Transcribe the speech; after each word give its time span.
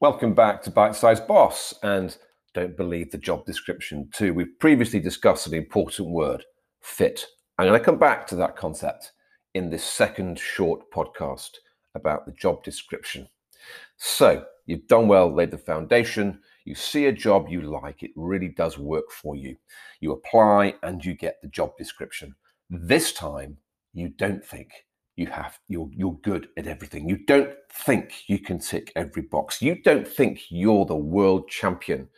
Welcome 0.00 0.32
back 0.32 0.62
to 0.62 0.70
Bite 0.70 0.94
Size 0.94 1.20
Boss 1.20 1.74
and 1.82 2.16
don't 2.54 2.74
believe 2.74 3.10
the 3.10 3.18
job 3.18 3.44
description 3.44 4.08
too. 4.14 4.32
We've 4.32 4.58
previously 4.58 4.98
discussed 4.98 5.46
an 5.46 5.52
important 5.52 6.08
word, 6.08 6.42
fit. 6.80 7.26
I'm 7.58 7.66
going 7.66 7.78
to 7.78 7.84
come 7.84 7.98
back 7.98 8.26
to 8.28 8.36
that 8.36 8.56
concept 8.56 9.12
in 9.52 9.68
this 9.68 9.84
second 9.84 10.38
short 10.38 10.90
podcast 10.90 11.50
about 11.94 12.24
the 12.24 12.32
job 12.32 12.64
description. 12.64 13.28
So, 13.98 14.46
you've 14.64 14.86
done 14.86 15.06
well, 15.06 15.30
laid 15.30 15.50
the 15.50 15.58
foundation. 15.58 16.40
You 16.64 16.74
see 16.74 17.04
a 17.04 17.12
job 17.12 17.50
you 17.50 17.60
like, 17.60 18.02
it 18.02 18.12
really 18.16 18.48
does 18.48 18.78
work 18.78 19.10
for 19.10 19.36
you. 19.36 19.54
You 20.00 20.12
apply 20.12 20.76
and 20.82 21.04
you 21.04 21.12
get 21.12 21.42
the 21.42 21.48
job 21.48 21.76
description. 21.76 22.34
This 22.70 23.12
time, 23.12 23.58
you 23.92 24.08
don't 24.08 24.42
think 24.42 24.70
you 25.20 25.26
have 25.26 25.58
you're 25.68 25.90
you're 25.92 26.18
good 26.22 26.48
at 26.56 26.66
everything. 26.66 27.08
You 27.08 27.18
don't 27.26 27.50
think 27.72 28.28
you 28.28 28.38
can 28.38 28.58
tick 28.58 28.90
every 28.96 29.22
box. 29.22 29.60
You 29.60 29.80
don't 29.82 30.08
think 30.08 30.40
you're 30.48 30.86
the 30.86 30.96
world 30.96 31.48
champion 31.48 32.08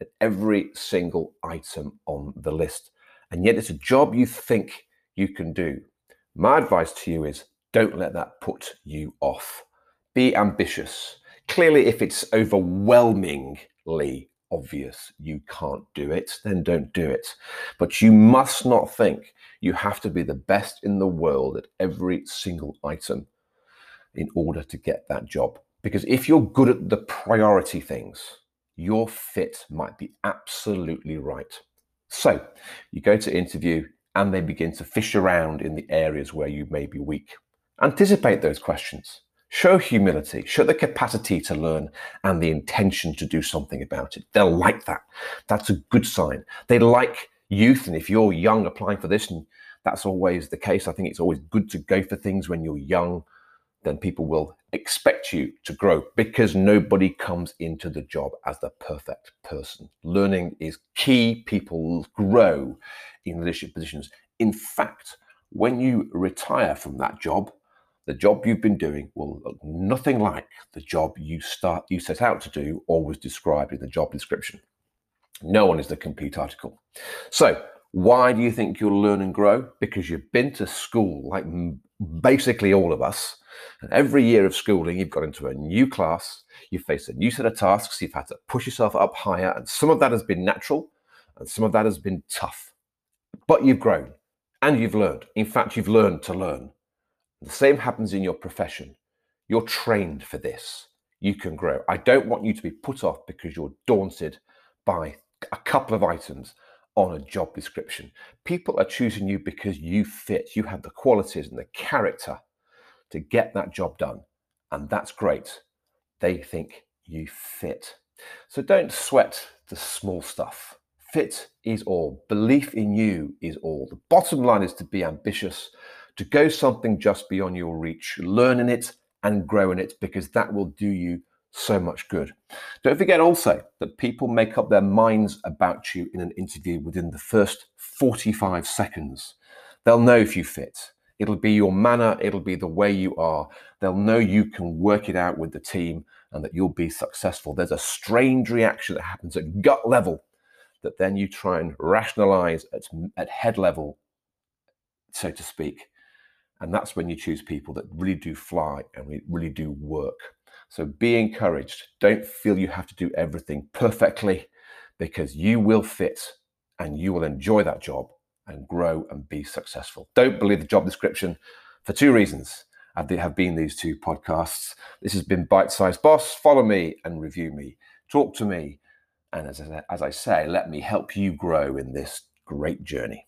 at 0.00 0.08
every 0.20 0.70
single 0.74 1.32
item 1.42 1.98
on 2.06 2.34
the 2.36 2.52
list. 2.52 2.90
And 3.30 3.44
yet 3.44 3.56
it's 3.56 3.70
a 3.70 3.74
job 3.74 4.14
you 4.14 4.26
think 4.26 4.86
you 5.16 5.28
can 5.28 5.52
do. 5.52 5.80
My 6.34 6.58
advice 6.58 6.92
to 6.92 7.10
you 7.10 7.24
is 7.24 7.44
don't 7.72 7.96
let 7.96 8.12
that 8.12 8.40
put 8.40 8.74
you 8.84 9.14
off. 9.20 9.64
Be 10.14 10.36
ambitious. 10.36 11.16
Clearly, 11.48 11.86
if 11.86 12.02
it's 12.02 12.24
overwhelmingly 12.32 14.29
obvious 14.50 15.12
you 15.18 15.40
can't 15.48 15.84
do 15.94 16.10
it, 16.10 16.32
then 16.44 16.62
don't 16.62 16.92
do 16.92 17.08
it. 17.08 17.26
But 17.78 18.00
you 18.00 18.12
must 18.12 18.66
not 18.66 18.94
think 18.94 19.34
you 19.60 19.72
have 19.72 20.00
to 20.00 20.10
be 20.10 20.22
the 20.22 20.34
best 20.34 20.80
in 20.82 20.98
the 20.98 21.06
world 21.06 21.56
at 21.56 21.66
every 21.78 22.24
single 22.26 22.76
item 22.84 23.26
in 24.14 24.28
order 24.34 24.62
to 24.62 24.76
get 24.76 25.06
that 25.08 25.24
job. 25.24 25.58
Because 25.82 26.04
if 26.04 26.28
you're 26.28 26.40
good 26.40 26.68
at 26.68 26.88
the 26.88 26.98
priority 26.98 27.80
things, 27.80 28.20
your 28.76 29.08
fit 29.08 29.66
might 29.70 29.96
be 29.98 30.12
absolutely 30.24 31.16
right. 31.16 31.60
So 32.08 32.44
you 32.90 33.00
go 33.00 33.16
to 33.16 33.36
interview 33.36 33.86
and 34.14 34.34
they 34.34 34.40
begin 34.40 34.72
to 34.76 34.84
fish 34.84 35.14
around 35.14 35.62
in 35.62 35.74
the 35.74 35.86
areas 35.88 36.34
where 36.34 36.48
you 36.48 36.66
may 36.70 36.86
be 36.86 36.98
weak. 36.98 37.34
Anticipate 37.80 38.42
those 38.42 38.58
questions. 38.58 39.22
Show 39.52 39.78
humility, 39.78 40.44
show 40.46 40.62
the 40.62 40.74
capacity 40.74 41.40
to 41.40 41.56
learn 41.56 41.90
and 42.22 42.40
the 42.40 42.52
intention 42.52 43.16
to 43.16 43.26
do 43.26 43.42
something 43.42 43.82
about 43.82 44.16
it. 44.16 44.24
They'll 44.32 44.56
like 44.56 44.84
that. 44.84 45.02
That's 45.48 45.68
a 45.70 45.76
good 45.90 46.06
sign. 46.06 46.44
They 46.68 46.78
like 46.78 47.28
youth. 47.48 47.88
And 47.88 47.96
if 47.96 48.08
you're 48.08 48.32
young 48.32 48.64
applying 48.64 48.98
for 48.98 49.08
this, 49.08 49.28
and 49.28 49.44
that's 49.84 50.06
always 50.06 50.48
the 50.48 50.56
case, 50.56 50.86
I 50.86 50.92
think 50.92 51.08
it's 51.08 51.18
always 51.18 51.40
good 51.50 51.68
to 51.70 51.78
go 51.78 52.00
for 52.00 52.14
things 52.14 52.48
when 52.48 52.62
you're 52.62 52.78
young, 52.78 53.24
then 53.82 53.98
people 53.98 54.26
will 54.26 54.56
expect 54.72 55.32
you 55.32 55.52
to 55.64 55.72
grow 55.72 56.04
because 56.14 56.54
nobody 56.54 57.08
comes 57.08 57.54
into 57.58 57.90
the 57.90 58.02
job 58.02 58.30
as 58.46 58.60
the 58.60 58.70
perfect 58.78 59.32
person. 59.42 59.90
Learning 60.04 60.54
is 60.60 60.78
key. 60.94 61.42
People 61.46 62.06
grow 62.14 62.78
in 63.24 63.40
leadership 63.40 63.74
positions. 63.74 64.10
In 64.38 64.52
fact, 64.52 65.16
when 65.48 65.80
you 65.80 66.08
retire 66.12 66.76
from 66.76 66.98
that 66.98 67.20
job, 67.20 67.50
the 68.06 68.14
job 68.14 68.46
you've 68.46 68.60
been 68.60 68.78
doing 68.78 69.10
will 69.14 69.40
look 69.44 69.56
nothing 69.62 70.18
like 70.18 70.46
the 70.72 70.80
job 70.80 71.12
you 71.18 71.40
start 71.40 71.84
you 71.90 72.00
set 72.00 72.22
out 72.22 72.40
to 72.40 72.50
do 72.50 72.82
or 72.86 73.04
was 73.04 73.18
described 73.18 73.72
in 73.72 73.80
the 73.80 73.86
job 73.86 74.12
description. 74.12 74.60
No 75.42 75.66
one 75.66 75.80
is 75.80 75.86
the 75.86 75.96
complete 75.96 76.36
article. 76.36 76.82
So, 77.30 77.62
why 77.92 78.32
do 78.32 78.42
you 78.42 78.52
think 78.52 78.78
you'll 78.78 79.00
learn 79.00 79.20
and 79.20 79.34
grow? 79.34 79.68
Because 79.80 80.08
you've 80.08 80.30
been 80.32 80.52
to 80.54 80.66
school, 80.66 81.28
like 81.28 81.44
basically 82.20 82.72
all 82.72 82.92
of 82.92 83.02
us. 83.02 83.36
And 83.82 83.92
every 83.92 84.24
year 84.24 84.46
of 84.46 84.54
schooling, 84.54 84.98
you've 84.98 85.10
got 85.10 85.24
into 85.24 85.48
a 85.48 85.54
new 85.54 85.88
class, 85.88 86.44
you 86.70 86.78
face 86.78 87.08
a 87.08 87.14
new 87.14 87.30
set 87.30 87.46
of 87.46 87.56
tasks, 87.56 88.00
you've 88.00 88.12
had 88.12 88.28
to 88.28 88.36
push 88.48 88.66
yourself 88.66 88.94
up 88.94 89.14
higher. 89.14 89.52
And 89.56 89.68
some 89.68 89.90
of 89.90 89.98
that 90.00 90.12
has 90.12 90.22
been 90.22 90.44
natural, 90.44 90.90
and 91.38 91.48
some 91.48 91.64
of 91.64 91.72
that 91.72 91.84
has 91.84 91.98
been 91.98 92.22
tough. 92.30 92.72
But 93.46 93.64
you've 93.64 93.80
grown 93.80 94.12
and 94.62 94.78
you've 94.78 94.94
learned. 94.94 95.26
In 95.34 95.46
fact, 95.46 95.76
you've 95.76 95.88
learned 95.88 96.22
to 96.24 96.34
learn. 96.34 96.70
The 97.42 97.50
same 97.50 97.78
happens 97.78 98.12
in 98.12 98.22
your 98.22 98.34
profession. 98.34 98.96
You're 99.48 99.62
trained 99.62 100.22
for 100.22 100.38
this. 100.38 100.88
You 101.20 101.34
can 101.34 101.56
grow. 101.56 101.80
I 101.88 101.96
don't 101.96 102.26
want 102.26 102.44
you 102.44 102.52
to 102.52 102.62
be 102.62 102.70
put 102.70 103.02
off 103.02 103.26
because 103.26 103.56
you're 103.56 103.72
daunted 103.86 104.38
by 104.84 105.16
a 105.52 105.56
couple 105.56 105.94
of 105.94 106.02
items 106.02 106.54
on 106.96 107.14
a 107.14 107.24
job 107.24 107.54
description. 107.54 108.10
People 108.44 108.78
are 108.78 108.84
choosing 108.84 109.28
you 109.28 109.38
because 109.38 109.78
you 109.78 110.04
fit, 110.04 110.50
you 110.54 110.64
have 110.64 110.82
the 110.82 110.90
qualities 110.90 111.48
and 111.48 111.58
the 111.58 111.66
character 111.72 112.38
to 113.10 113.20
get 113.20 113.54
that 113.54 113.72
job 113.72 113.96
done. 113.98 114.20
And 114.70 114.88
that's 114.88 115.12
great. 115.12 115.60
They 116.20 116.38
think 116.38 116.84
you 117.06 117.26
fit. 117.26 117.96
So 118.48 118.62
don't 118.62 118.92
sweat 118.92 119.48
the 119.68 119.76
small 119.76 120.22
stuff. 120.22 120.78
Fit 121.12 121.48
is 121.64 121.82
all. 121.84 122.24
Belief 122.28 122.74
in 122.74 122.94
you 122.94 123.34
is 123.40 123.56
all. 123.58 123.86
The 123.90 123.98
bottom 124.08 124.44
line 124.44 124.62
is 124.62 124.74
to 124.74 124.84
be 124.84 125.02
ambitious, 125.02 125.70
to 126.20 126.24
go 126.26 126.50
something 126.50 127.00
just 127.00 127.30
beyond 127.30 127.56
your 127.56 127.78
reach, 127.78 128.18
learn 128.18 128.60
in 128.60 128.68
it 128.68 128.92
and 129.22 129.46
grow 129.46 129.72
in 129.72 129.78
it 129.78 129.94
because 130.02 130.28
that 130.28 130.52
will 130.52 130.66
do 130.66 130.86
you 130.86 131.22
so 131.50 131.80
much 131.80 132.10
good. 132.10 132.34
Don't 132.84 132.98
forget 132.98 133.20
also 133.20 133.62
that 133.78 133.96
people 133.96 134.28
make 134.28 134.58
up 134.58 134.68
their 134.68 134.82
minds 134.82 135.40
about 135.44 135.94
you 135.94 136.10
in 136.12 136.20
an 136.20 136.32
interview 136.32 136.78
within 136.78 137.10
the 137.10 137.18
first 137.18 137.68
45 137.78 138.66
seconds. 138.66 139.36
They'll 139.86 139.98
know 139.98 140.18
if 140.18 140.36
you 140.36 140.44
fit. 140.44 140.92
It'll 141.18 141.36
be 141.36 141.52
your 141.52 141.72
manner, 141.72 142.18
it'll 142.20 142.40
be 142.40 142.54
the 142.54 142.66
way 142.66 142.92
you 142.92 143.16
are. 143.16 143.48
They'll 143.80 143.96
know 143.96 144.18
you 144.18 144.44
can 144.44 144.78
work 144.78 145.08
it 145.08 145.16
out 145.16 145.38
with 145.38 145.52
the 145.52 145.58
team 145.58 146.04
and 146.32 146.44
that 146.44 146.52
you'll 146.52 146.68
be 146.68 146.90
successful. 146.90 147.54
There's 147.54 147.72
a 147.72 147.78
strange 147.78 148.50
reaction 148.50 148.96
that 148.96 149.04
happens 149.04 149.38
at 149.38 149.62
gut 149.62 149.88
level 149.88 150.22
that 150.82 150.98
then 150.98 151.16
you 151.16 151.28
try 151.28 151.60
and 151.60 151.74
rationalize 151.78 152.66
at, 152.74 152.82
at 153.16 153.30
head 153.30 153.56
level, 153.56 153.96
so 155.12 155.30
to 155.30 155.42
speak. 155.42 155.86
And 156.60 156.72
that's 156.74 156.94
when 156.94 157.08
you 157.08 157.16
choose 157.16 157.42
people 157.42 157.72
that 157.74 157.86
really 157.90 158.14
do 158.14 158.34
fly 158.34 158.82
and 158.94 159.20
really 159.28 159.48
do 159.48 159.70
work. 159.80 160.18
So 160.68 160.84
be 160.84 161.16
encouraged. 161.16 161.82
Don't 162.00 162.24
feel 162.24 162.58
you 162.58 162.68
have 162.68 162.86
to 162.88 162.94
do 162.94 163.10
everything 163.16 163.68
perfectly 163.72 164.46
because 164.98 165.34
you 165.34 165.58
will 165.58 165.82
fit 165.82 166.20
and 166.78 166.98
you 166.98 167.12
will 167.12 167.24
enjoy 167.24 167.62
that 167.64 167.80
job 167.80 168.08
and 168.46 168.68
grow 168.68 169.06
and 169.10 169.28
be 169.28 169.42
successful. 169.42 170.08
Don't 170.14 170.38
believe 170.38 170.60
the 170.60 170.66
job 170.66 170.84
description 170.84 171.38
for 171.82 171.92
two 171.92 172.12
reasons. 172.12 172.64
Have 172.96 173.36
been 173.36 173.54
these 173.54 173.76
two 173.76 173.96
podcasts. 173.96 174.74
This 175.00 175.14
has 175.14 175.22
been 175.22 175.46
Bite 175.46 175.72
Size 175.72 175.96
Boss. 175.96 176.34
Follow 176.34 176.62
me 176.62 176.96
and 177.04 177.20
review 177.22 177.50
me. 177.50 177.78
Talk 178.12 178.34
to 178.34 178.44
me. 178.44 178.80
And 179.32 179.48
as 179.48 179.60
I, 179.60 179.82
as 179.90 180.02
I 180.02 180.10
say, 180.10 180.46
let 180.46 180.68
me 180.68 180.80
help 180.80 181.16
you 181.16 181.32
grow 181.32 181.78
in 181.78 181.94
this 181.94 182.24
great 182.44 182.84
journey. 182.84 183.26